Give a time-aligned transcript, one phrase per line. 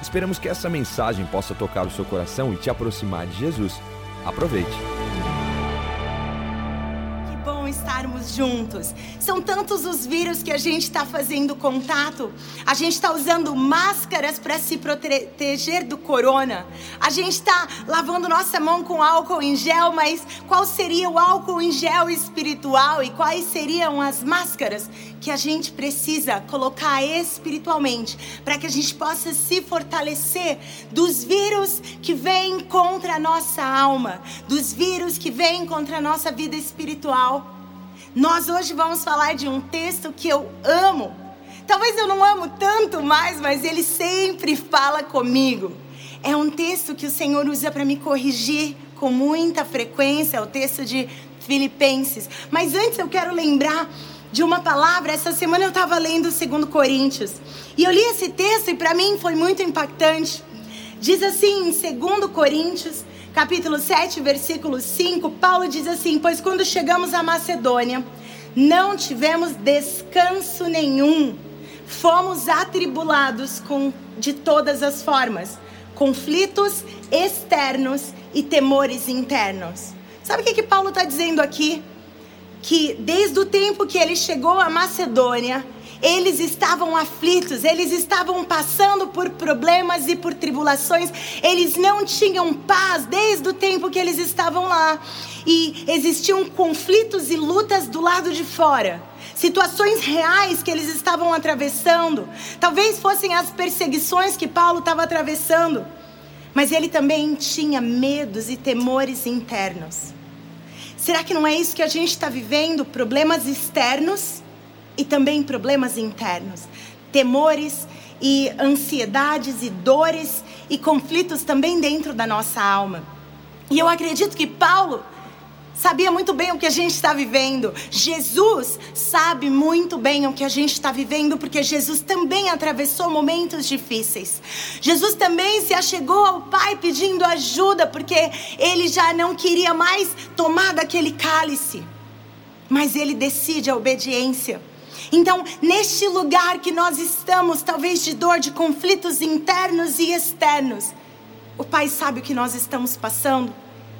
[0.00, 3.80] Esperamos que essa mensagem possa tocar o seu coração e te aproximar de Jesus.
[4.24, 4.99] Aproveite.
[8.34, 8.94] Juntos.
[9.20, 12.32] São tantos os vírus que a gente está fazendo contato.
[12.66, 16.66] A gente está usando máscaras para se proteger do corona.
[17.00, 21.60] A gente está lavando nossa mão com álcool em gel, mas qual seria o álcool
[21.60, 24.88] em gel espiritual e quais seriam as máscaras
[25.20, 30.58] que a gente precisa colocar espiritualmente para que a gente possa se fortalecer
[30.90, 36.32] dos vírus que vêm contra a nossa alma, dos vírus que vêm contra a nossa
[36.32, 37.59] vida espiritual.
[38.14, 41.14] Nós hoje vamos falar de um texto que eu amo.
[41.64, 45.72] Talvez eu não amo tanto mais, mas ele sempre fala comigo.
[46.20, 50.46] É um texto que o Senhor usa para me corrigir com muita frequência, é o
[50.46, 52.28] texto de Filipenses.
[52.50, 53.88] Mas antes eu quero lembrar
[54.32, 55.12] de uma palavra.
[55.12, 57.34] Essa semana eu estava lendo o 2 Coríntios
[57.76, 60.42] e eu li esse texto e para mim foi muito impactante.
[61.00, 67.14] Diz assim em 2 Coríntios, capítulo 7, versículo 5, Paulo diz assim: Pois quando chegamos
[67.14, 68.04] à Macedônia,
[68.54, 71.36] não tivemos descanso nenhum,
[71.86, 75.58] fomos atribulados com, de todas as formas,
[75.94, 79.92] conflitos externos e temores internos.
[80.22, 81.82] Sabe o que, que Paulo está dizendo aqui?
[82.62, 85.64] que desde o tempo que ele chegou à Macedônia,
[86.02, 91.10] eles estavam aflitos, eles estavam passando por problemas e por tribulações,
[91.42, 94.98] eles não tinham paz desde o tempo que eles estavam lá.
[95.46, 99.02] E existiam conflitos e lutas do lado de fora.
[99.34, 102.28] Situações reais que eles estavam atravessando.
[102.58, 105.86] Talvez fossem as perseguições que Paulo estava atravessando.
[106.52, 110.12] Mas ele também tinha medos e temores internos.
[110.96, 112.84] Será que não é isso que a gente está vivendo?
[112.84, 114.42] Problemas externos
[114.96, 116.62] e também problemas internos.
[117.12, 117.86] Temores
[118.20, 123.02] e ansiedades e dores e conflitos também dentro da nossa alma.
[123.70, 125.02] E eu acredito que Paulo
[125.80, 127.72] sabia muito bem o que a gente está vivendo.
[127.90, 133.66] Jesus sabe muito bem o que a gente está vivendo, porque Jesus também atravessou momentos
[133.66, 134.42] difíceis.
[134.80, 140.74] Jesus também se achegou ao Pai pedindo ajuda, porque ele já não queria mais tomar
[140.74, 141.82] daquele cálice.
[142.68, 144.60] Mas ele decide a obediência.
[145.12, 150.92] Então, neste lugar que nós estamos, talvez de dor, de conflitos internos e externos,
[151.58, 153.52] o Pai sabe o que nós estamos passando.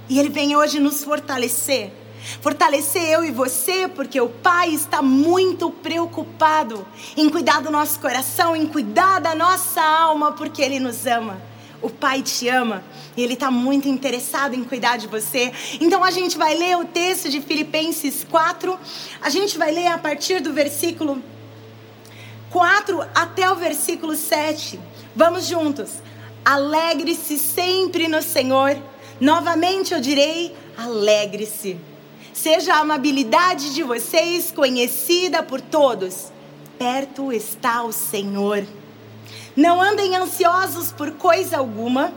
[0.09, 1.93] E Ele vem hoje nos fortalecer.
[2.41, 8.55] Fortalecer eu e você, porque o Pai está muito preocupado em cuidar do nosso coração,
[8.55, 11.50] em cuidar da nossa alma, porque Ele nos ama.
[11.83, 12.85] O Pai te ama
[13.17, 15.53] e Ele está muito interessado em cuidar de você.
[15.81, 18.79] Então a gente vai ler o texto de Filipenses 4,
[19.21, 21.23] a gente vai ler a partir do versículo
[22.51, 24.79] 4 até o versículo 7.
[25.15, 25.95] Vamos juntos.
[26.45, 28.77] Alegre-se sempre no Senhor.
[29.21, 31.79] Novamente eu direi: alegre-se.
[32.33, 36.33] Seja a amabilidade de vocês conhecida por todos.
[36.79, 38.65] Perto está o Senhor.
[39.57, 42.13] Não andem ansiosos por coisa alguma,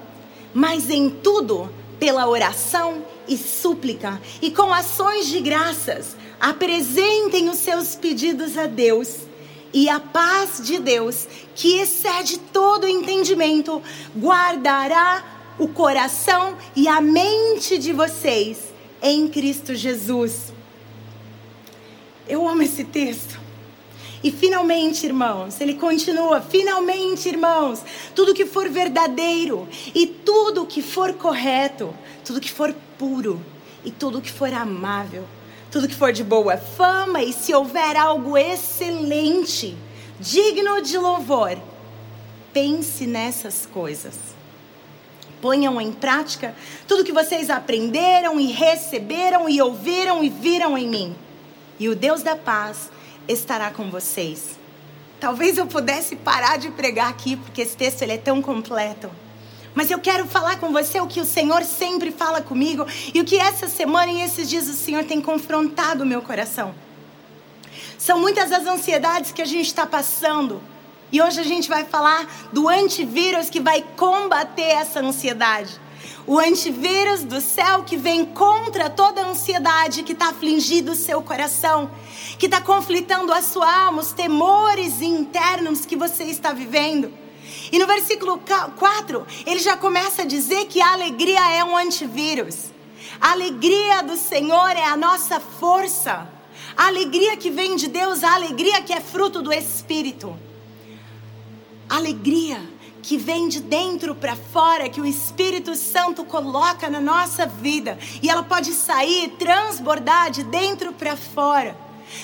[0.53, 7.95] mas em tudo, pela oração e súplica e com ações de graças, apresentem os seus
[7.95, 9.19] pedidos a Deus.
[9.73, 13.81] E a paz de Deus, que excede todo entendimento,
[14.15, 15.23] guardará
[15.57, 20.53] o coração e a mente de vocês em Cristo Jesus.
[22.27, 23.42] Eu amo esse texto.
[24.23, 27.83] E finalmente, irmãos, ele continua: finalmente, irmãos,
[28.15, 31.93] tudo que for verdadeiro, e tudo que for correto,
[32.23, 33.43] tudo que for puro,
[33.83, 35.25] e tudo que for amável,
[35.69, 39.75] tudo que for de boa fama, e se houver algo excelente,
[40.19, 41.57] digno de louvor,
[42.53, 44.33] pense nessas coisas
[45.43, 46.55] ponham em prática
[46.87, 51.13] tudo que vocês aprenderam e receberam e ouviram e viram em mim.
[51.77, 52.89] E o Deus da paz
[53.27, 54.57] estará com vocês.
[55.19, 59.09] Talvez eu pudesse parar de pregar aqui, porque esse texto ele é tão completo.
[59.73, 63.25] Mas eu quero falar com você o que o Senhor sempre fala comigo e o
[63.25, 66.75] que essa semana e esses dias o Senhor tem confrontado o meu coração.
[67.97, 70.61] São muitas as ansiedades que a gente está passando
[71.13, 75.79] e hoje a gente vai falar do antivírus que vai combater essa ansiedade.
[76.25, 81.21] O antivírus do céu que vem contra toda a ansiedade que está afligindo o seu
[81.21, 81.91] coração,
[82.39, 87.11] que está conflitando a sua alma, os temores internos que você está vivendo.
[87.71, 88.39] E no versículo
[88.77, 92.71] 4, ele já começa a dizer que a alegria é um antivírus.
[93.19, 96.27] A alegria do Senhor é a nossa força.
[96.75, 100.37] A alegria que vem de Deus, a alegria que é fruto do Espírito.
[101.89, 102.61] Alegria
[103.03, 108.29] que vem de dentro para fora, que o Espírito Santo coloca na nossa vida, e
[108.29, 111.77] ela pode sair, transbordar de dentro para fora.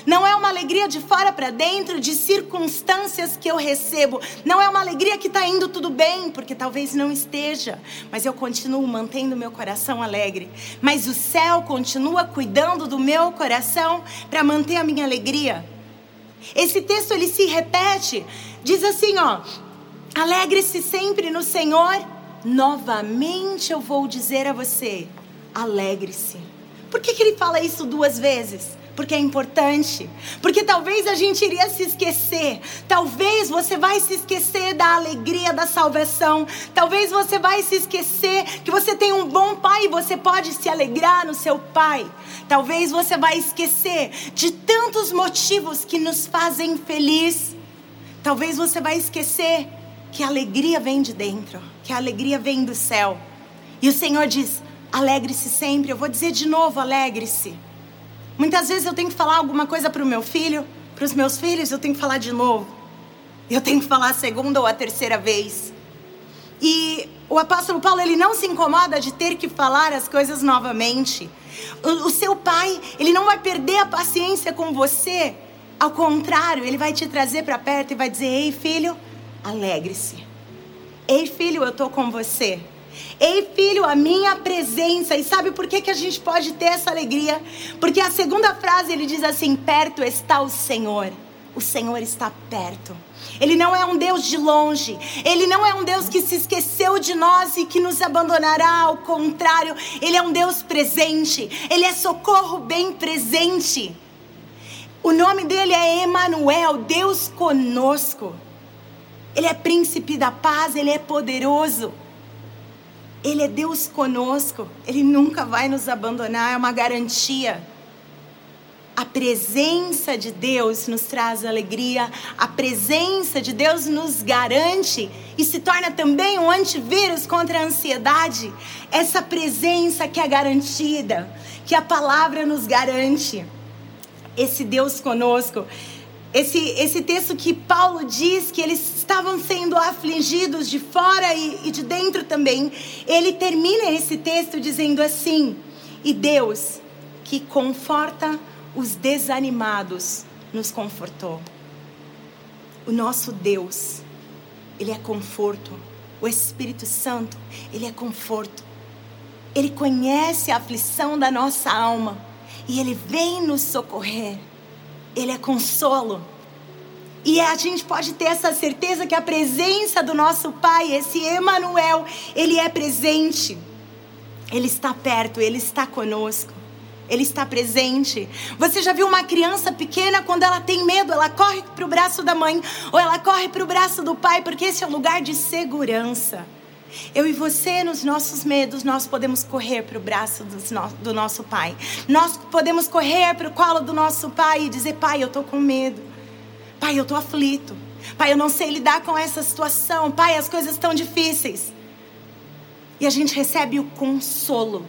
[0.05, 4.21] Não é uma alegria de fora para dentro, de circunstâncias que eu recebo.
[4.45, 7.79] Não é uma alegria que está indo tudo bem, porque talvez não esteja.
[8.11, 10.49] Mas eu continuo mantendo meu coração alegre.
[10.79, 15.65] Mas o céu continua cuidando do meu coração para manter a minha alegria.
[16.55, 18.25] Esse texto ele se repete.
[18.63, 19.41] Diz assim, ó:
[20.15, 21.95] Alegre-se sempre no Senhor.
[22.43, 25.07] Novamente eu vou dizer a você:
[25.53, 26.37] alegre-se.
[26.89, 28.77] Por que, que ele fala isso duas vezes?
[28.95, 30.09] Porque é importante.
[30.41, 32.59] Porque talvez a gente iria se esquecer.
[32.87, 36.45] Talvez você vai se esquecer da alegria da salvação.
[36.73, 40.67] Talvez você vai se esquecer que você tem um bom pai e você pode se
[40.67, 42.09] alegrar no seu pai.
[42.49, 47.55] Talvez você vai esquecer de tantos motivos que nos fazem feliz.
[48.21, 49.78] Talvez você vai esquecer
[50.11, 53.17] que a alegria vem de dentro, que a alegria vem do céu.
[53.81, 54.61] E o Senhor diz:
[54.91, 55.91] alegre-se sempre.
[55.91, 57.53] Eu vou dizer de novo: alegre-se.
[58.37, 60.65] Muitas vezes eu tenho que falar alguma coisa para o meu filho,
[60.95, 62.67] para os meus filhos, eu tenho que falar de novo.
[63.49, 65.73] Eu tenho que falar a segunda ou a terceira vez.
[66.61, 71.29] E o apóstolo Paulo, ele não se incomoda de ter que falar as coisas novamente.
[71.83, 75.35] O, o seu pai, ele não vai perder a paciência com você.
[75.79, 78.95] Ao contrário, ele vai te trazer para perto e vai dizer: Ei, filho,
[79.43, 80.23] alegre-se.
[81.07, 82.59] Ei, filho, eu estou com você.
[83.19, 85.15] Ei, filho, a minha presença.
[85.15, 87.41] E sabe por que, que a gente pode ter essa alegria?
[87.79, 91.11] Porque a segunda frase ele diz assim: perto está o Senhor.
[91.55, 92.95] O Senhor está perto.
[93.41, 94.97] Ele não é um Deus de longe.
[95.25, 98.81] Ele não é um Deus que se esqueceu de nós e que nos abandonará.
[98.81, 101.49] Ao contrário, Ele é um Deus presente.
[101.69, 103.95] Ele é socorro bem presente.
[105.01, 108.33] O nome dele é Emanuel, Deus conosco.
[109.39, 111.93] Ele é príncipe da paz, ele é poderoso.
[113.23, 117.63] Ele é Deus conosco, ele nunca vai nos abandonar, é uma garantia.
[118.97, 125.61] A presença de Deus nos traz alegria, a presença de Deus nos garante e se
[125.61, 128.53] torna também um antivírus contra a ansiedade.
[128.91, 131.33] Essa presença que é garantida,
[131.65, 133.45] que a palavra nos garante.
[134.35, 135.65] Esse Deus conosco
[136.33, 141.71] esse, esse texto que Paulo diz que eles estavam sendo afligidos de fora e, e
[141.71, 142.71] de dentro também,
[143.07, 145.55] ele termina esse texto dizendo assim:
[146.03, 146.79] E Deus,
[147.23, 148.39] que conforta
[148.75, 151.41] os desanimados, nos confortou.
[152.85, 154.01] O nosso Deus,
[154.79, 155.71] Ele é conforto.
[156.21, 157.37] O Espírito Santo,
[157.73, 158.63] Ele é conforto.
[159.55, 162.17] Ele conhece a aflição da nossa alma
[162.67, 164.37] e Ele vem nos socorrer.
[165.15, 166.21] Ele é consolo.
[167.23, 172.05] E a gente pode ter essa certeza que a presença do nosso Pai, esse Emanuel,
[172.35, 173.57] ele é presente.
[174.51, 176.53] Ele está perto, ele está conosco.
[177.09, 178.29] Ele está presente.
[178.57, 182.23] Você já viu uma criança pequena quando ela tem medo, ela corre para o braço
[182.23, 182.61] da mãe
[182.91, 186.45] ou ela corre para o braço do pai, porque esse é um lugar de segurança.
[187.13, 190.43] Eu e você, nos nossos medos, nós podemos correr para o braço
[191.01, 191.75] do nosso pai.
[192.07, 195.59] Nós podemos correr para o colo do nosso pai e dizer: Pai, eu estou com
[195.59, 196.01] medo.
[196.79, 197.75] Pai, eu estou aflito.
[198.17, 200.11] Pai, eu não sei lidar com essa situação.
[200.11, 201.73] Pai, as coisas estão difíceis.
[202.99, 204.85] E a gente recebe o consolo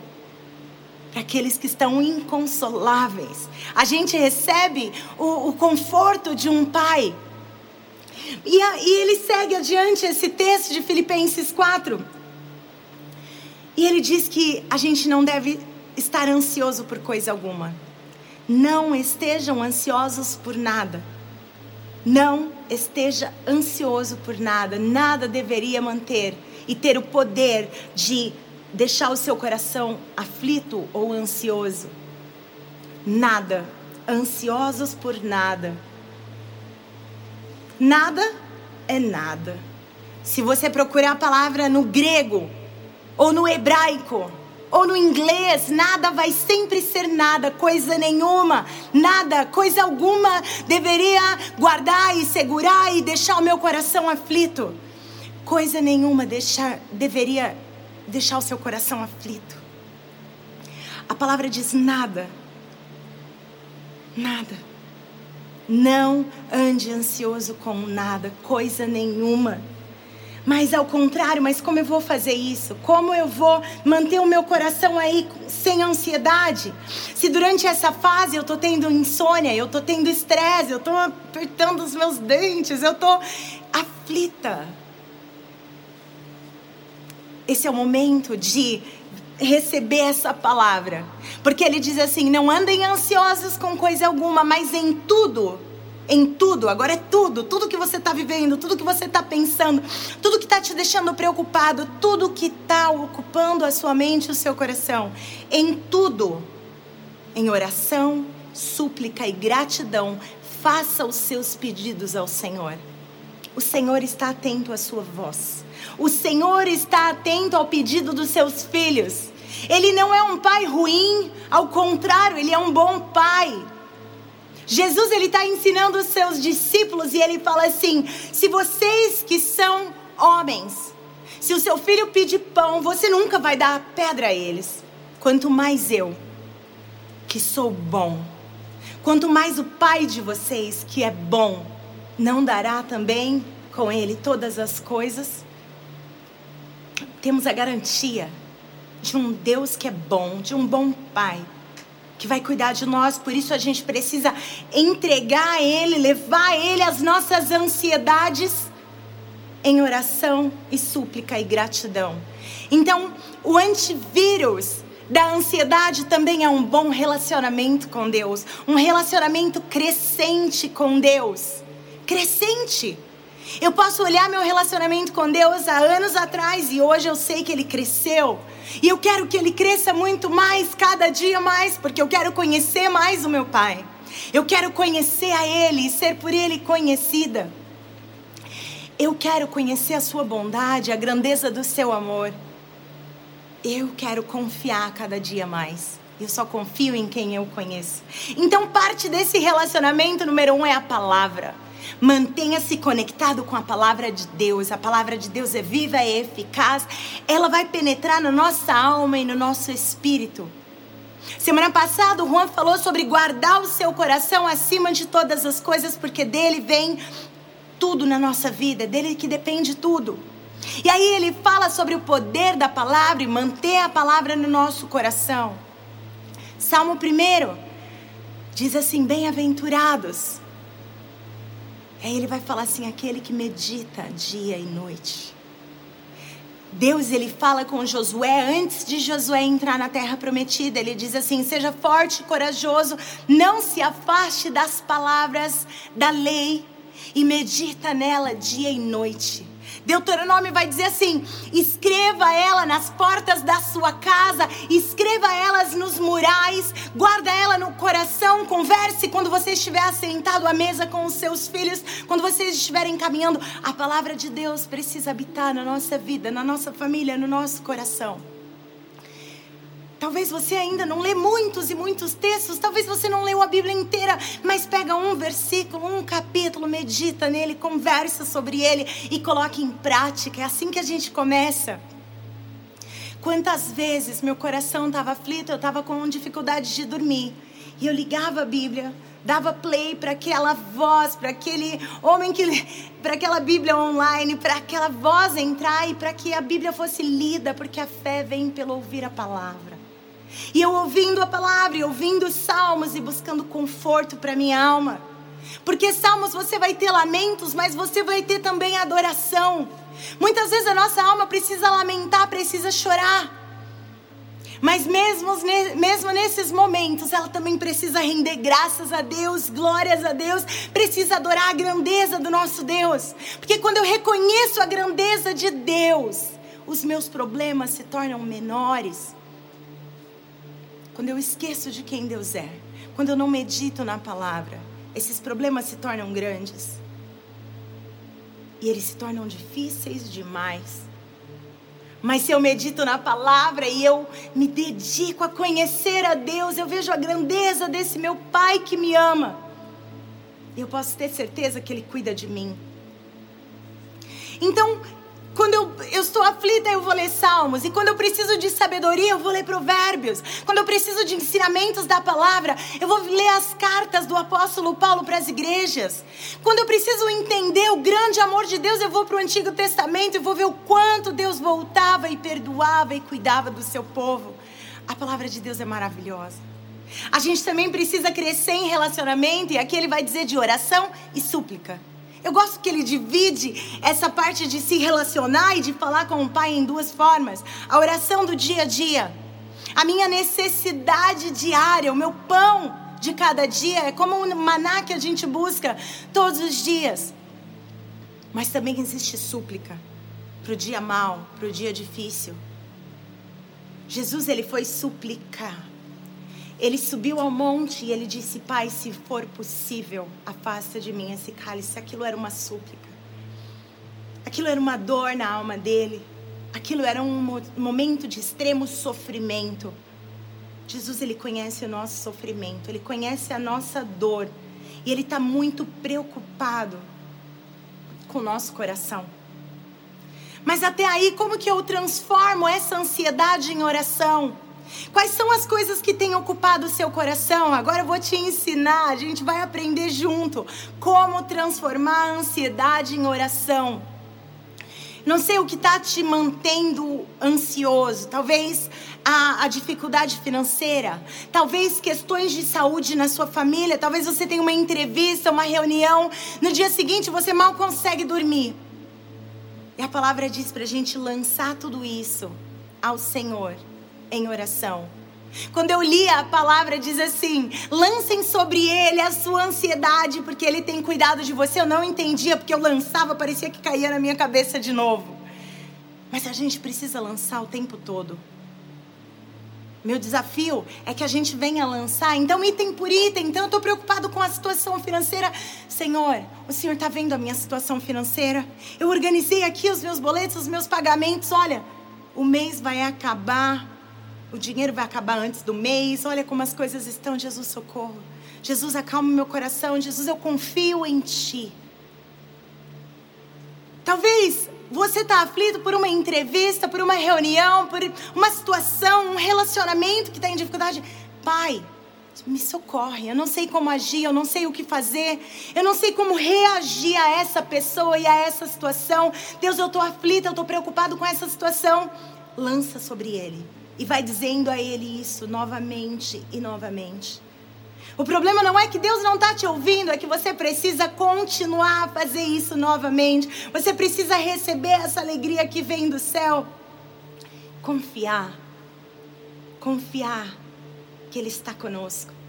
[1.13, 3.49] para aqueles que estão inconsoláveis.
[3.75, 7.15] A gente recebe o, o conforto de um pai
[8.45, 12.03] e, a, e ele segue adiante esse texto de Filipenses 4.
[13.77, 15.59] E ele diz que a gente não deve
[15.97, 17.75] estar ansioso por coisa alguma.
[18.49, 21.03] Não estejam ansiosos por nada.
[22.05, 24.79] Não esteja ansioso por nada.
[24.79, 26.35] Nada deveria manter
[26.67, 28.33] e ter o poder de
[28.73, 31.89] deixar o seu coração aflito ou ansioso.
[33.07, 33.65] Nada.
[34.09, 35.77] Ansiosos por nada.
[37.81, 38.23] Nada
[38.87, 39.59] é nada.
[40.23, 42.49] Se você procurar a palavra no grego,
[43.17, 44.31] ou no hebraico,
[44.71, 51.21] ou no inglês, nada vai sempre ser nada, coisa nenhuma, nada, coisa alguma deveria
[51.59, 54.75] guardar e segurar e deixar o meu coração aflito.
[55.45, 57.57] Coisa nenhuma deixar, deveria
[58.07, 59.57] deixar o seu coração aflito.
[61.09, 62.29] A palavra diz nada.
[64.17, 64.70] Nada.
[65.73, 69.63] Não ande ansioso com nada, coisa nenhuma.
[70.45, 72.75] Mas ao contrário, mas como eu vou fazer isso?
[72.83, 76.75] Como eu vou manter o meu coração aí sem ansiedade?
[77.15, 81.85] Se durante essa fase eu tô tendo insônia, eu tô tendo estresse, eu tô apertando
[81.85, 83.21] os meus dentes, eu tô
[83.73, 84.67] aflita.
[87.47, 88.83] Esse é o momento de
[89.41, 91.05] receber essa palavra.
[91.43, 95.59] Porque ele diz assim: não andem ansiosos com coisa alguma, mas em tudo
[96.11, 99.81] em tudo, agora é tudo, tudo que você está vivendo, tudo que você está pensando,
[100.21, 104.35] tudo que está te deixando preocupado, tudo que está ocupando a sua mente e o
[104.35, 105.13] seu coração,
[105.49, 106.43] em tudo,
[107.33, 110.19] em oração, súplica e gratidão,
[110.61, 112.77] faça os seus pedidos ao Senhor.
[113.55, 115.65] O Senhor está atento à sua voz.
[115.99, 119.29] O Senhor está atento ao pedido dos seus filhos.
[119.69, 123.67] Ele não é um pai ruim, ao contrário, ele é um bom pai.
[124.67, 129.93] Jesus ele está ensinando os seus discípulos e ele fala assim: se vocês que são
[130.17, 130.95] homens,
[131.41, 134.85] se o seu filho pedir pão, você nunca vai dar pedra a eles.
[135.19, 136.15] Quanto mais eu,
[137.27, 138.23] que sou bom,
[139.03, 141.67] quanto mais o Pai de vocês, que é bom,
[142.21, 143.43] não dará também
[143.75, 145.43] com ele todas as coisas?
[147.23, 148.29] Temos a garantia
[149.01, 151.41] de um Deus que é bom, de um bom Pai
[152.19, 154.35] que vai cuidar de nós, por isso a gente precisa
[154.75, 158.69] entregar a Ele, levar a Ele as nossas ansiedades
[159.65, 162.21] em oração e súplica e gratidão.
[162.71, 170.69] Então, o antivírus da ansiedade também é um bom relacionamento com Deus, um relacionamento crescente
[170.69, 171.63] com Deus.
[172.11, 172.99] Crescente.
[173.61, 177.53] Eu posso olhar meu relacionamento com Deus há anos atrás e hoje eu sei que
[177.53, 178.41] ele cresceu.
[178.83, 182.89] E eu quero que ele cresça muito mais, cada dia mais, porque eu quero conhecer
[182.89, 183.85] mais o meu Pai.
[184.33, 187.49] Eu quero conhecer a Ele e ser por Ele conhecida.
[188.99, 192.35] Eu quero conhecer a Sua bondade, a grandeza do Seu amor.
[193.63, 196.01] Eu quero confiar cada dia mais.
[196.21, 198.03] Eu só confio em quem eu conheço.
[198.37, 201.55] Então, parte desse relacionamento número um é a palavra.
[202.01, 204.73] Mantenha-se conectado com a palavra de Deus.
[204.73, 206.87] A palavra de Deus é viva e é eficaz.
[207.27, 210.49] Ela vai penetrar na nossa alma e no nosso espírito.
[211.39, 215.97] Semana passada, o Juan falou sobre guardar o seu coração acima de todas as coisas,
[215.97, 216.99] porque dele vem
[217.79, 220.19] tudo na nossa vida, dele que depende tudo.
[220.85, 224.87] E aí ele fala sobre o poder da palavra e manter a palavra no nosso
[224.87, 225.55] coração.
[226.59, 227.57] Salmo 1
[228.55, 230.40] diz assim: Bem-aventurados
[232.03, 235.35] Aí ele vai falar assim: aquele que medita dia e noite.
[236.73, 240.79] Deus ele fala com Josué antes de Josué entrar na terra prometida.
[240.79, 245.67] Ele diz assim: seja forte e corajoso, não se afaste das palavras
[245.97, 246.65] da lei
[247.15, 249.50] e medita nela dia e noite.
[249.85, 256.75] Deuteronômio vai dizer assim: escreva ela nas portas da sua casa, escreva elas nos murais,
[256.95, 261.83] guarda ela no coração, converse quando você estiver sentado à mesa com os seus filhos,
[262.07, 263.41] quando vocês estiverem caminhando.
[263.63, 268.40] A palavra de Deus precisa habitar na nossa vida, na nossa família, no nosso coração.
[270.01, 273.75] Talvez você ainda não lê muitos e muitos textos, talvez você não leu a Bíblia
[273.75, 279.71] inteira, mas pega um versículo, um capítulo, medita nele, conversa sobre ele e coloque em
[279.71, 280.41] prática.
[280.41, 281.79] É assim que a gente começa.
[283.21, 287.35] Quantas vezes meu coração estava aflito, eu estava com dificuldade de dormir.
[287.79, 292.43] E eu ligava a Bíblia, dava play para aquela voz, para aquele homem que
[293.03, 297.53] para aquela Bíblia online, para aquela voz entrar e para que a Bíblia fosse lida,
[297.53, 299.80] porque a fé vem pelo ouvir a palavra.
[300.55, 305.01] E eu ouvindo a palavra, e ouvindo os salmos e buscando conforto para minha alma.
[305.65, 309.69] Porque salmos você vai ter lamentos, mas você vai ter também adoração.
[310.19, 313.39] Muitas vezes a nossa alma precisa lamentar, precisa chorar.
[314.61, 315.35] Mas mesmo,
[315.77, 321.49] mesmo nesses momentos, ela também precisa render graças a Deus, glórias a Deus, precisa adorar
[321.49, 323.15] a grandeza do nosso Deus.
[323.39, 326.29] Porque quando eu reconheço a grandeza de Deus,
[326.67, 329.15] os meus problemas se tornam menores
[331.01, 332.47] quando eu esqueço de quem Deus é,
[332.95, 334.61] quando eu não medito na palavra,
[334.95, 336.79] esses problemas se tornam grandes.
[338.61, 340.83] E eles se tornam difíceis demais.
[342.03, 346.67] Mas se eu medito na palavra e eu me dedico a conhecer a Deus, eu
[346.67, 349.39] vejo a grandeza desse meu Pai que me ama.
[350.55, 352.55] Eu posso ter certeza que Ele cuida de mim.
[354.39, 354.83] Então,
[355.35, 357.65] Quando eu, eu estou aflita, eu vou ler Salmos.
[357.65, 360.23] E quando eu preciso de sabedoria, eu vou ler Provérbios.
[360.45, 365.05] Quando eu preciso de ensinamentos da palavra, eu vou ler as cartas do apóstolo Paulo
[365.05, 366.05] para as igrejas.
[366.43, 370.17] Quando eu preciso entender o grande amor de Deus, eu vou para o Antigo Testamento
[370.17, 374.35] e vou ver o quanto Deus voltava e perdoava e cuidava do seu povo.
[374.87, 376.39] A palavra de Deus é maravilhosa.
[377.13, 381.21] A gente também precisa crescer em relacionamento, e aqui ele vai dizer de oração e
[381.21, 381.81] súplica.
[382.23, 386.29] Eu gosto que ele divide essa parte de se relacionar e de falar com o
[386.29, 389.13] Pai em duas formas: a oração do dia a dia,
[389.75, 394.93] a minha necessidade diária, o meu pão de cada dia, é como um maná que
[394.93, 395.77] a gente busca
[396.13, 397.15] todos os dias.
[398.33, 399.79] Mas também existe súplica
[400.45, 402.35] para o dia mal, para o dia difícil.
[403.89, 405.70] Jesus ele foi suplicar.
[406.61, 411.33] Ele subiu ao monte e ele disse: Pai, se for possível, afasta de mim esse
[411.33, 411.79] cálice.
[411.79, 412.91] Aquilo era uma súplica.
[414.27, 416.03] Aquilo era uma dor na alma dele.
[416.53, 419.73] Aquilo era um momento de extremo sofrimento.
[420.69, 424.29] Jesus, ele conhece o nosso sofrimento, ele conhece a nossa dor.
[424.85, 426.79] E ele está muito preocupado
[428.07, 429.07] com o nosso coração.
[430.45, 434.37] Mas até aí, como que eu transformo essa ansiedade em oração?
[434.93, 437.53] Quais são as coisas que têm ocupado o seu coração?
[437.53, 440.47] Agora eu vou te ensinar, a gente vai aprender junto
[440.79, 443.83] como transformar a ansiedade em oração.
[445.05, 448.07] Não sei o que está te mantendo ansioso.
[448.09, 448.71] Talvez
[449.05, 454.53] a, a, dificuldade financeira, talvez questões de saúde na sua família, talvez você tenha uma
[454.53, 456.11] entrevista, uma reunião,
[456.41, 458.55] no dia seguinte você mal consegue dormir.
[459.79, 462.31] E a palavra diz para a gente lançar tudo isso
[462.83, 463.57] ao Senhor
[464.11, 464.89] em oração.
[465.53, 470.63] Quando eu li a palavra diz assim: lancem sobre ele a sua ansiedade, porque ele
[470.63, 471.61] tem cuidado de você.
[471.61, 475.17] Eu não entendia, porque eu lançava, parecia que caía na minha cabeça de novo.
[476.11, 478.19] Mas a gente precisa lançar o tempo todo.
[479.83, 483.29] Meu desafio é que a gente venha lançar, então, item por item.
[483.29, 485.33] Então, eu estou preocupado com a situação financeira.
[485.69, 488.45] Senhor, o Senhor está vendo a minha situação financeira?
[488.79, 491.33] Eu organizei aqui os meus boletos, os meus pagamentos.
[491.33, 491.63] Olha,
[492.15, 493.80] o mês vai acabar
[494.33, 496.05] o dinheiro vai acabar antes do mês.
[496.05, 497.19] Olha como as coisas estão.
[497.19, 497.97] Jesus, socorro.
[498.43, 499.81] Jesus, acalma meu coração.
[499.81, 501.53] Jesus, eu confio em Ti.
[503.85, 507.81] Talvez você está aflito por uma entrevista, por uma reunião, por
[508.15, 510.83] uma situação, um relacionamento que está em dificuldade.
[511.25, 511.63] Pai,
[512.25, 513.09] me socorre.
[513.09, 515.19] Eu não sei como agir, eu não sei o que fazer,
[515.57, 519.13] eu não sei como reagir a essa pessoa e a essa situação.
[519.41, 521.91] Deus, eu estou aflita, eu estou preocupado com essa situação.
[522.37, 527.19] Lança sobre ele e vai dizendo a ele isso novamente e novamente.
[527.97, 531.85] O problema não é que Deus não está te ouvindo, é que você precisa continuar
[531.85, 533.49] a fazer isso novamente.
[533.51, 536.47] Você precisa receber essa alegria que vem do céu.
[537.63, 538.39] Confiar.
[539.59, 540.37] Confiar
[541.11, 542.20] que Ele está conosco.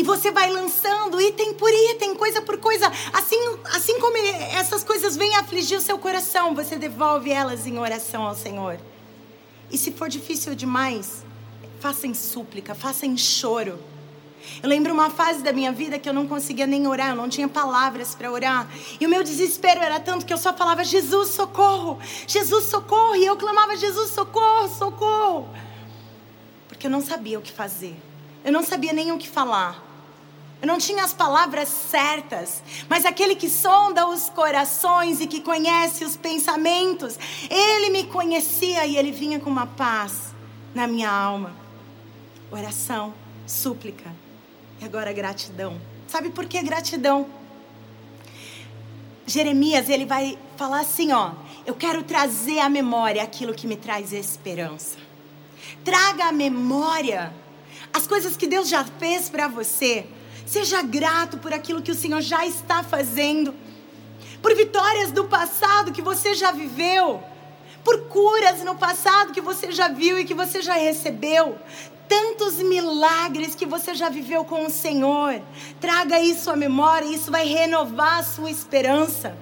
[0.00, 2.90] E você vai lançando item por item, coisa por coisa.
[3.12, 8.22] Assim, assim como essas coisas vêm afligir o seu coração, você devolve elas em oração
[8.22, 8.80] ao Senhor.
[9.70, 11.22] E se for difícil demais,
[11.80, 13.78] faça em súplica, faça em choro.
[14.62, 17.28] Eu lembro uma fase da minha vida que eu não conseguia nem orar, eu não
[17.28, 18.70] tinha palavras para orar.
[18.98, 21.98] E o meu desespero era tanto que eu só falava: Jesus, socorro!
[22.26, 23.16] Jesus, socorro!
[23.16, 25.48] E eu clamava: Jesus, socorro, socorro!
[26.68, 27.94] Porque eu não sabia o que fazer,
[28.42, 29.89] eu não sabia nem o que falar.
[30.60, 36.04] Eu não tinha as palavras certas, mas aquele que sonda os corações e que conhece
[36.04, 37.18] os pensamentos,
[37.48, 40.34] ele me conhecia e ele vinha com uma paz
[40.74, 41.56] na minha alma.
[42.50, 43.14] Oração,
[43.46, 44.14] súplica
[44.80, 45.80] e agora gratidão.
[46.06, 47.26] Sabe por que gratidão?
[49.26, 51.32] Jeremias, ele vai falar assim, ó:
[51.64, 54.98] "Eu quero trazer à memória aquilo que me traz esperança".
[55.82, 57.32] Traga à memória
[57.92, 60.06] as coisas que Deus já fez para você
[60.46, 63.54] Seja grato por aquilo que o Senhor já está fazendo,
[64.42, 67.22] por vitórias do passado que você já viveu,
[67.84, 71.58] por curas no passado que você já viu e que você já recebeu,
[72.08, 75.40] tantos milagres que você já viveu com o Senhor.
[75.80, 79.36] Traga isso à memória, isso vai renovar a sua esperança.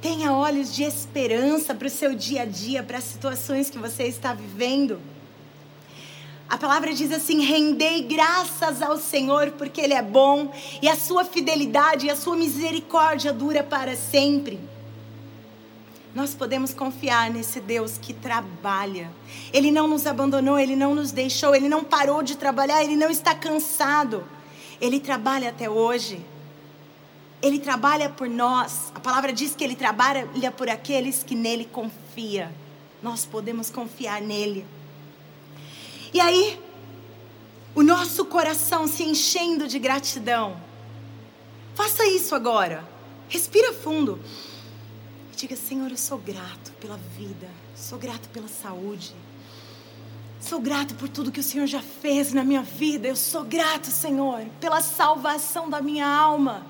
[0.00, 4.04] Tenha olhos de esperança para o seu dia a dia, para as situações que você
[4.04, 5.00] está vivendo.
[6.48, 10.52] A palavra diz assim: rendei graças ao Senhor, porque Ele é bom,
[10.82, 14.60] e a sua fidelidade e a sua misericórdia dura para sempre.
[16.14, 19.10] Nós podemos confiar nesse Deus que trabalha.
[19.52, 23.10] Ele não nos abandonou, ele não nos deixou, ele não parou de trabalhar, ele não
[23.10, 24.24] está cansado.
[24.80, 26.24] Ele trabalha até hoje.
[27.42, 28.92] Ele trabalha por nós.
[28.94, 32.54] A palavra diz que ele trabalha por aqueles que nele confia.
[33.02, 34.64] Nós podemos confiar nele.
[36.14, 36.60] E aí,
[37.74, 40.56] o nosso coração se enchendo de gratidão.
[41.74, 42.88] Faça isso agora.
[43.28, 44.20] Respira fundo.
[45.32, 49.12] E diga: Senhor, eu sou grato pela vida, sou grato pela saúde.
[50.40, 53.08] Sou grato por tudo que o Senhor já fez na minha vida.
[53.08, 56.64] Eu sou grato, Senhor, pela salvação da minha alma.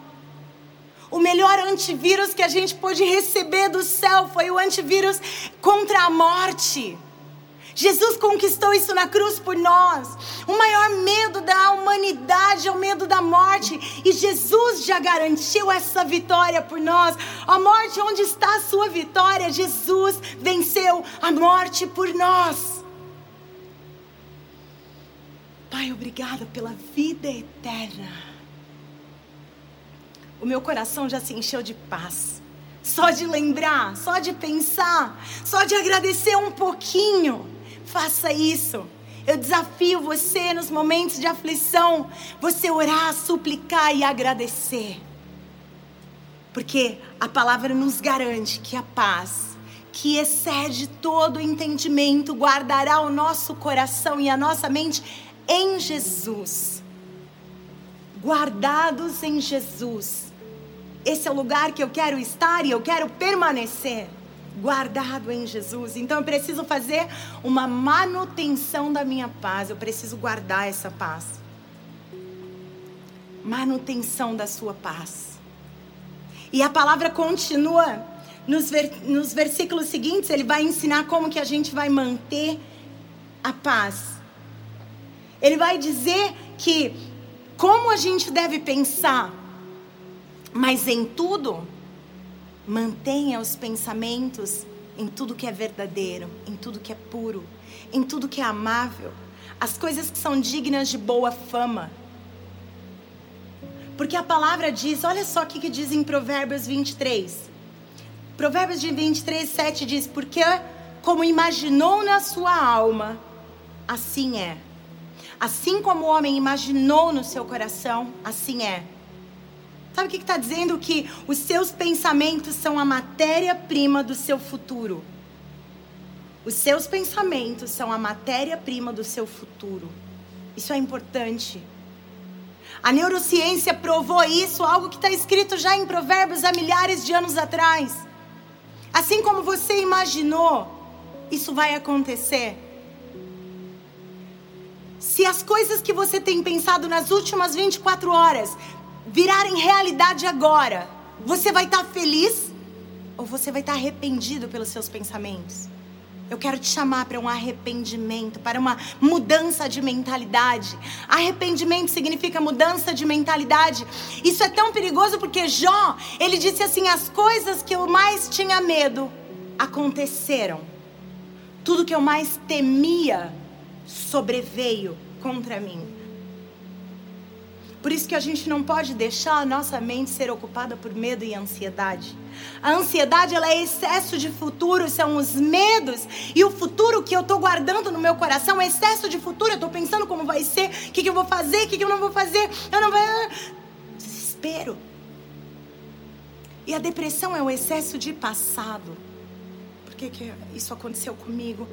[1.11, 5.21] O melhor antivírus que a gente pôde receber do céu foi o antivírus
[5.61, 6.97] contra a morte.
[7.75, 10.09] Jesus conquistou isso na cruz por nós.
[10.47, 14.03] O maior medo da humanidade é o medo da morte.
[14.05, 17.17] E Jesus já garantiu essa vitória por nós.
[17.47, 19.51] A morte, onde está a sua vitória?
[19.51, 22.85] Jesus venceu a morte por nós.
[25.69, 28.35] Pai, obrigada pela vida eterna.
[30.41, 32.41] O meu coração já se encheu de paz.
[32.85, 37.54] Só de lembrar, só de pensar, só de agradecer um pouquinho.
[37.85, 38.87] Faça isso.
[39.27, 45.01] Eu desafio você nos momentos de aflição, você orar, suplicar e agradecer.
[46.53, 49.57] Porque a palavra nos garante que a paz,
[49.93, 55.03] que excede todo entendimento, guardará o nosso coração e a nossa mente
[55.49, 56.83] em Jesus.
[58.23, 60.33] Guardados em Jesus.
[61.05, 64.09] Esse é o lugar que eu quero estar e eu quero permanecer
[64.61, 65.97] guardado em Jesus.
[65.97, 67.07] Então eu preciso fazer
[67.43, 69.71] uma manutenção da minha paz.
[69.71, 71.25] Eu preciso guardar essa paz.
[73.45, 75.39] Manutenção da sua paz.
[76.53, 78.05] E a palavra continua
[78.47, 80.31] nos, ver, nos versículos seguintes.
[80.31, 82.59] Ele vai ensinar como que a gente vai manter
[83.43, 84.15] a paz.
[85.43, 86.95] Ele vai dizer que
[87.57, 89.33] como a gente deve pensar,
[90.53, 91.67] mas em tudo
[92.67, 97.45] Mantenha os pensamentos em tudo que é verdadeiro, em tudo que é puro,
[97.93, 99.13] em tudo que é amável,
[99.61, 101.91] as coisas que são dignas de boa fama.
[103.97, 107.51] Porque a palavra diz, olha só o que, que diz em Provérbios 23.
[108.37, 110.41] Provérbios de 23, 7 diz: Porque
[111.03, 113.19] como imaginou na sua alma,
[113.87, 114.57] assim é.
[115.39, 118.83] Assim como o homem imaginou no seu coração, assim é.
[119.95, 120.77] Sabe o que está dizendo?
[120.79, 125.05] Que os seus pensamentos são a matéria-prima do seu futuro.
[126.45, 129.89] Os seus pensamentos são a matéria-prima do seu futuro.
[130.57, 131.63] Isso é importante.
[132.83, 137.39] A neurociência provou isso, algo que está escrito já em Provérbios há milhares de anos
[137.39, 137.97] atrás.
[138.93, 140.69] Assim como você imaginou,
[141.31, 142.57] isso vai acontecer.
[144.99, 148.57] Se as coisas que você tem pensado nas últimas 24 horas
[149.07, 150.89] virarem realidade agora,
[151.25, 152.53] você vai estar tá feliz
[153.17, 155.69] ou você vai estar tá arrependido pelos seus pensamentos?
[156.31, 160.77] Eu quero te chamar para um arrependimento, para uma mudança de mentalidade.
[161.07, 163.87] Arrependimento significa mudança de mentalidade.
[164.25, 168.61] Isso é tão perigoso porque Jó, ele disse assim: as coisas que eu mais tinha
[168.61, 169.11] medo
[169.59, 170.61] aconteceram.
[171.63, 173.33] Tudo que eu mais temia
[173.87, 175.94] sobreveio contra mim.
[177.85, 181.23] Por isso que a gente não pode deixar a nossa mente ser ocupada por medo
[181.23, 182.17] e ansiedade.
[182.63, 187.21] A ansiedade ela é excesso de futuro, são os medos e o futuro que eu
[187.21, 190.71] estou guardando no meu coração, é excesso de futuro, eu estou pensando como vai ser,
[190.71, 192.91] o que, que eu vou fazer, o que, que eu não vou fazer, eu não
[192.91, 193.53] vou.
[193.99, 194.79] Desespero.
[196.67, 198.97] E a depressão é o excesso de passado.
[199.85, 201.69] Por que, que isso aconteceu comigo?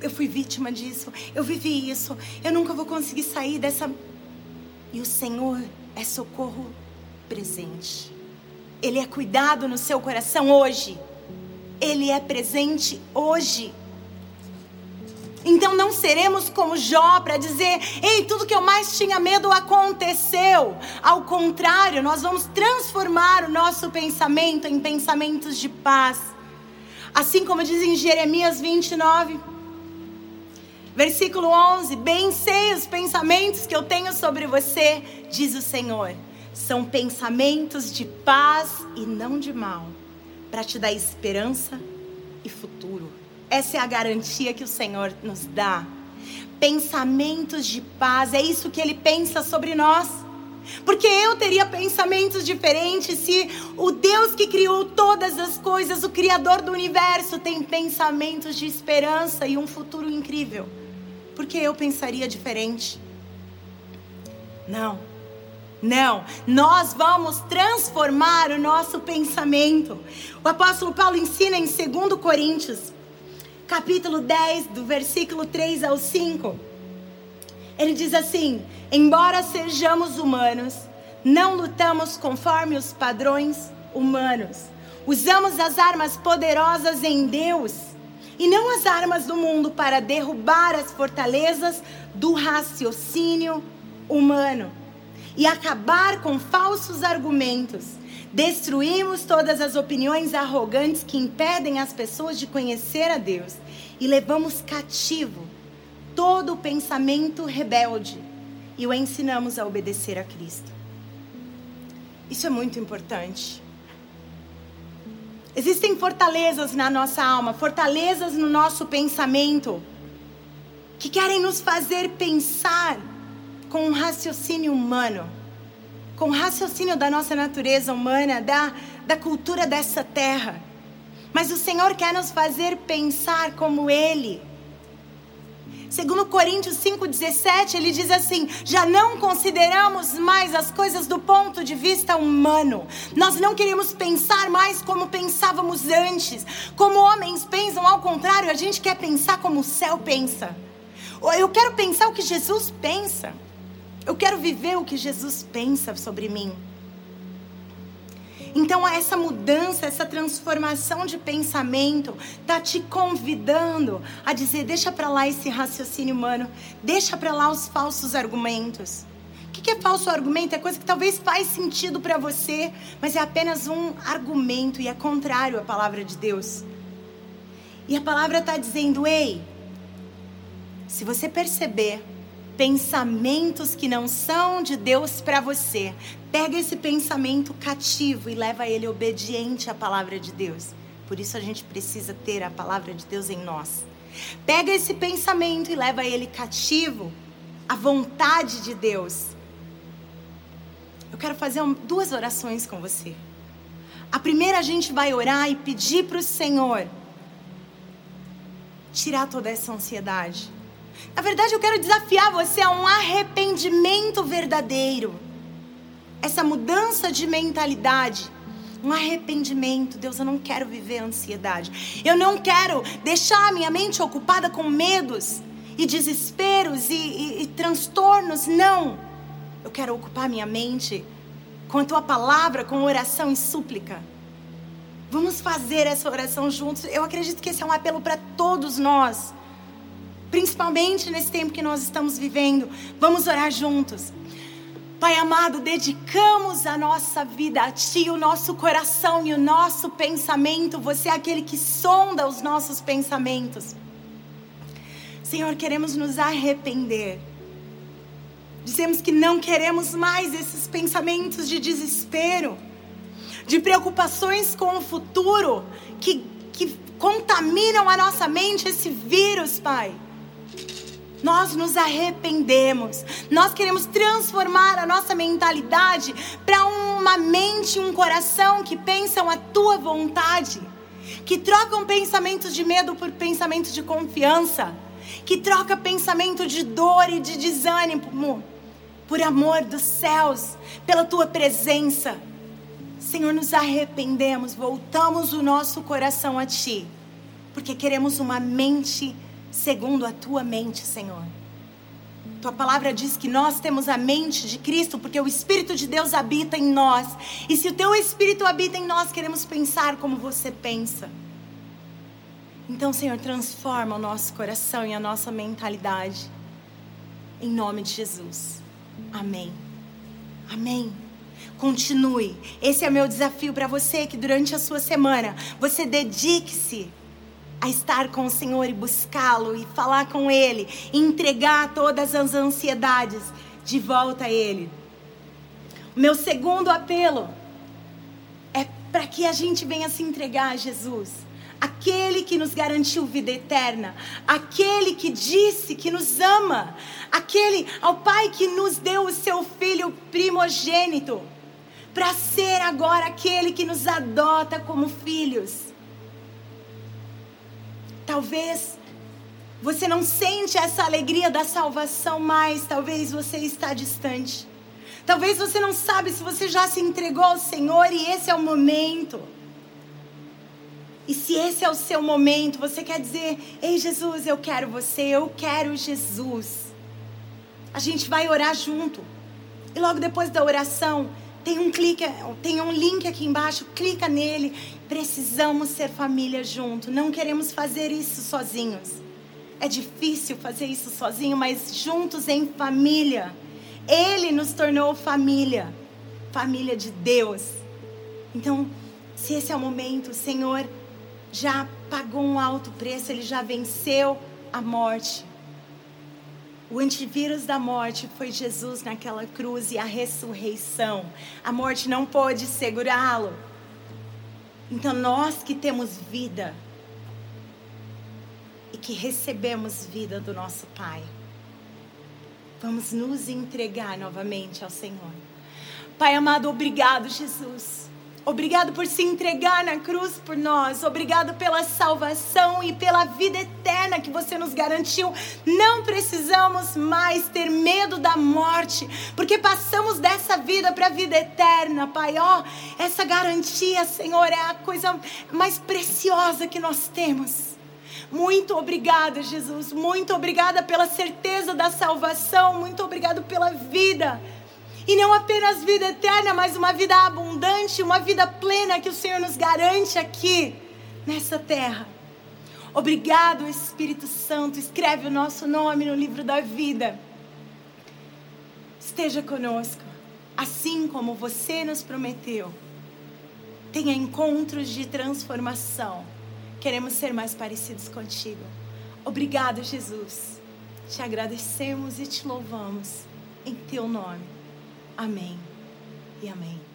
[0.00, 3.90] Eu fui vítima disso, eu vivi isso, eu nunca vou conseguir sair dessa
[4.92, 5.62] e o Senhor
[5.94, 6.66] é socorro
[7.28, 8.12] presente.
[8.80, 10.98] Ele é cuidado no seu coração hoje.
[11.80, 13.72] Ele é presente hoje.
[15.44, 20.76] Então não seremos como Jó para dizer, ei, tudo que eu mais tinha medo aconteceu.
[21.02, 26.18] Ao contrário, nós vamos transformar o nosso pensamento em pensamentos de paz.
[27.14, 29.40] Assim como diz em Jeremias 29,
[30.98, 36.12] Versículo 11: Bem sei os pensamentos que eu tenho sobre você, diz o Senhor.
[36.52, 39.86] São pensamentos de paz e não de mal,
[40.50, 41.80] para te dar esperança
[42.44, 43.12] e futuro.
[43.48, 45.86] Essa é a garantia que o Senhor nos dá.
[46.58, 50.08] Pensamentos de paz, é isso que Ele pensa sobre nós.
[50.84, 56.60] Porque eu teria pensamentos diferentes se o Deus que criou todas as coisas, o Criador
[56.60, 60.68] do universo, tem pensamentos de esperança e um futuro incrível
[61.38, 62.98] porque eu pensaria diferente.
[64.66, 64.98] Não.
[65.80, 69.96] Não, nós vamos transformar o nosso pensamento.
[70.44, 72.92] O apóstolo Paulo ensina em 2 Coríntios,
[73.68, 76.58] capítulo 10, do versículo 3 ao 5.
[77.78, 80.74] Ele diz assim: Embora sejamos humanos,
[81.22, 84.64] não lutamos conforme os padrões humanos.
[85.06, 87.87] Usamos as armas poderosas em Deus
[88.38, 91.82] e não as armas do mundo para derrubar as fortalezas
[92.14, 93.62] do raciocínio
[94.08, 94.70] humano
[95.36, 97.84] e acabar com falsos argumentos.
[98.32, 103.54] Destruímos todas as opiniões arrogantes que impedem as pessoas de conhecer a Deus
[103.98, 105.46] e levamos cativo
[106.14, 108.18] todo o pensamento rebelde
[108.76, 110.70] e o ensinamos a obedecer a Cristo.
[112.30, 113.62] Isso é muito importante.
[115.58, 119.82] Existem fortalezas na nossa alma, fortalezas no nosso pensamento,
[121.00, 122.96] que querem nos fazer pensar
[123.68, 125.28] com um raciocínio humano,
[126.14, 128.72] com o raciocínio da nossa natureza humana, da,
[129.04, 130.62] da cultura dessa terra.
[131.32, 134.40] Mas o Senhor quer nos fazer pensar como Ele.
[135.90, 141.74] Segundo Coríntios 5,17, ele diz assim: já não consideramos mais as coisas do ponto de
[141.74, 142.86] vista humano.
[143.16, 146.44] Nós não queremos pensar mais como pensávamos antes.
[146.76, 150.54] Como homens pensam, ao contrário, a gente quer pensar como o céu pensa.
[151.38, 153.32] Eu quero pensar o que Jesus pensa.
[154.06, 156.67] Eu quero viver o que Jesus pensa sobre mim.
[158.54, 165.28] Então, essa mudança, essa transformação de pensamento tá te convidando a dizer: deixa para lá
[165.28, 166.50] esse raciocínio humano,
[166.82, 169.04] deixa para lá os falsos argumentos.
[169.46, 170.54] O que é falso argumento?
[170.54, 174.94] É coisa que talvez faz sentido para você, mas é apenas um argumento e é
[174.94, 176.62] contrário à palavra de Deus.
[177.88, 179.42] E a palavra está dizendo: ei,
[180.86, 182.02] se você perceber
[182.58, 185.94] pensamentos que não são de Deus para você.
[186.32, 190.74] Pega esse pensamento cativo e leva ele obediente à palavra de Deus.
[191.06, 193.84] Por isso a gente precisa ter a palavra de Deus em nós.
[194.44, 197.12] Pega esse pensamento e leva ele cativo
[197.68, 199.28] à vontade de Deus.
[201.12, 203.14] Eu quero fazer duas orações com você.
[204.10, 206.88] A primeira a gente vai orar e pedir para o Senhor
[208.92, 210.57] tirar toda essa ansiedade
[211.18, 215.18] na verdade, eu quero desafiar você a um arrependimento verdadeiro.
[216.22, 218.30] Essa mudança de mentalidade.
[218.84, 219.98] Um arrependimento.
[219.98, 222.02] Deus, eu não quero viver ansiedade.
[222.04, 225.40] Eu não quero deixar a minha mente ocupada com medos
[225.76, 228.46] e desesperos e, e, e transtornos.
[228.46, 228.96] Não.
[229.64, 231.04] Eu quero ocupar minha mente
[231.66, 234.00] com a tua palavra, com oração e súplica.
[235.10, 236.84] Vamos fazer essa oração juntos.
[236.84, 239.34] Eu acredito que esse é um apelo para todos nós
[240.30, 242.68] principalmente nesse tempo que nós estamos vivendo.
[242.98, 244.12] Vamos orar juntos.
[245.00, 250.80] Pai amado, dedicamos a nossa vida a Ti, o nosso coração e o nosso pensamento.
[250.80, 253.76] Você é aquele que sonda os nossos pensamentos.
[255.22, 257.20] Senhor, queremos nos arrepender.
[258.64, 262.58] Dizemos que não queremos mais esses pensamentos de desespero,
[263.46, 265.64] de preocupações com o futuro,
[266.00, 269.94] que, que contaminam a nossa mente, esse vírus, Pai.
[271.22, 273.04] Nós nos arrependemos.
[273.30, 276.14] Nós queremos transformar a nossa mentalidade
[276.46, 280.60] para uma mente um coração que pensam a tua vontade,
[281.24, 284.74] que trocam pensamentos de medo por pensamentos de confiança,
[285.24, 288.42] que troca pensamento de dor e de desânimo
[289.06, 292.16] por amor dos céus, pela tua presença.
[293.00, 296.86] Senhor, nos arrependemos, voltamos o nosso coração a ti,
[297.54, 299.16] porque queremos uma mente
[299.50, 301.24] segundo a tua mente, Senhor.
[302.40, 306.14] Tua palavra diz que nós temos a mente de Cristo porque o Espírito de Deus
[306.14, 307.06] habita em nós.
[307.48, 311.10] E se o teu Espírito habita em nós, queremos pensar como você pensa.
[312.68, 316.30] Então, Senhor, transforma o nosso coração e a nossa mentalidade.
[317.40, 318.62] Em nome de Jesus.
[319.12, 319.52] Amém.
[320.50, 320.92] Amém.
[321.56, 322.36] Continue.
[322.62, 326.88] Esse é o meu desafio para você que durante a sua semana você dedique-se
[327.60, 332.34] a estar com o Senhor e buscá-lo e falar com Ele, e entregar todas as
[332.34, 333.22] ansiedades
[333.64, 334.70] de volta a Ele.
[335.96, 337.28] O meu segundo apelo
[338.54, 341.10] é para que a gente venha se entregar a Jesus,
[341.60, 343.94] aquele que nos garantiu vida eterna,
[344.26, 346.76] aquele que disse que nos ama,
[347.10, 351.20] aquele ao Pai que nos deu o seu Filho primogênito,
[351.92, 355.67] para ser agora aquele que nos adota como filhos.
[358.08, 358.78] Talvez
[359.60, 364.48] você não sente essa alegria da salvação mais, talvez você está distante.
[365.04, 368.40] Talvez você não sabe se você já se entregou ao Senhor e esse é o
[368.40, 369.20] momento.
[371.06, 375.02] E se esse é o seu momento, você quer dizer: Ei, Jesus, eu quero você,
[375.02, 376.72] eu quero Jesus.
[377.74, 379.04] A gente vai orar junto.
[379.74, 381.10] E logo depois da oração,
[381.44, 382.04] tem um clique,
[382.42, 384.56] tem um link aqui embaixo, clica nele.
[384.88, 386.90] Precisamos ser família junto.
[386.90, 388.90] Não queremos fazer isso sozinhos.
[389.60, 393.34] É difícil fazer isso sozinho, mas juntos em família.
[393.86, 395.72] Ele nos tornou família,
[396.32, 397.42] família de Deus.
[398.34, 398.68] Então,
[399.16, 400.66] se esse é o momento, o Senhor
[401.32, 404.16] já pagou um alto preço, ele já venceu
[404.52, 405.24] a morte.
[406.70, 411.04] O antivírus da morte foi Jesus naquela cruz e a ressurreição.
[411.42, 413.32] A morte não pôde segurá-lo.
[414.70, 416.54] Então, nós que temos vida
[418.72, 421.02] e que recebemos vida do nosso Pai,
[422.60, 425.12] vamos nos entregar novamente ao Senhor.
[425.98, 427.87] Pai amado, obrigado, Jesus
[428.28, 430.84] Obrigado por se entregar na cruz por nós.
[430.84, 435.10] Obrigado pela salvação e pela vida eterna que você nos garantiu.
[435.46, 438.86] Não precisamos mais ter medo da morte,
[439.16, 442.18] porque passamos dessa vida para a vida eterna, Pai.
[442.18, 445.00] Ó, oh, essa garantia, Senhor, é a coisa
[445.32, 447.56] mais preciosa que nós temos.
[448.12, 449.72] Muito obrigada, Jesus.
[449.72, 452.60] Muito obrigada pela certeza da salvação.
[452.60, 454.20] Muito obrigado pela vida
[454.88, 459.20] e não apenas vida eterna, mas uma vida abundante, uma vida plena que o Senhor
[459.20, 460.54] nos garante aqui,
[461.06, 461.86] nessa terra.
[462.72, 464.58] Obrigado, Espírito Santo.
[464.58, 466.98] Escreve o nosso nome no livro da vida.
[468.80, 469.82] Esteja conosco,
[470.34, 472.50] assim como você nos prometeu.
[473.70, 476.02] Tenha encontros de transformação.
[476.62, 478.40] Queremos ser mais parecidos contigo.
[479.04, 480.40] Obrigado, Jesus.
[480.88, 483.00] Te agradecemos e te louvamos
[483.44, 484.37] em teu nome.
[484.98, 485.38] Amém
[486.20, 486.67] e amém.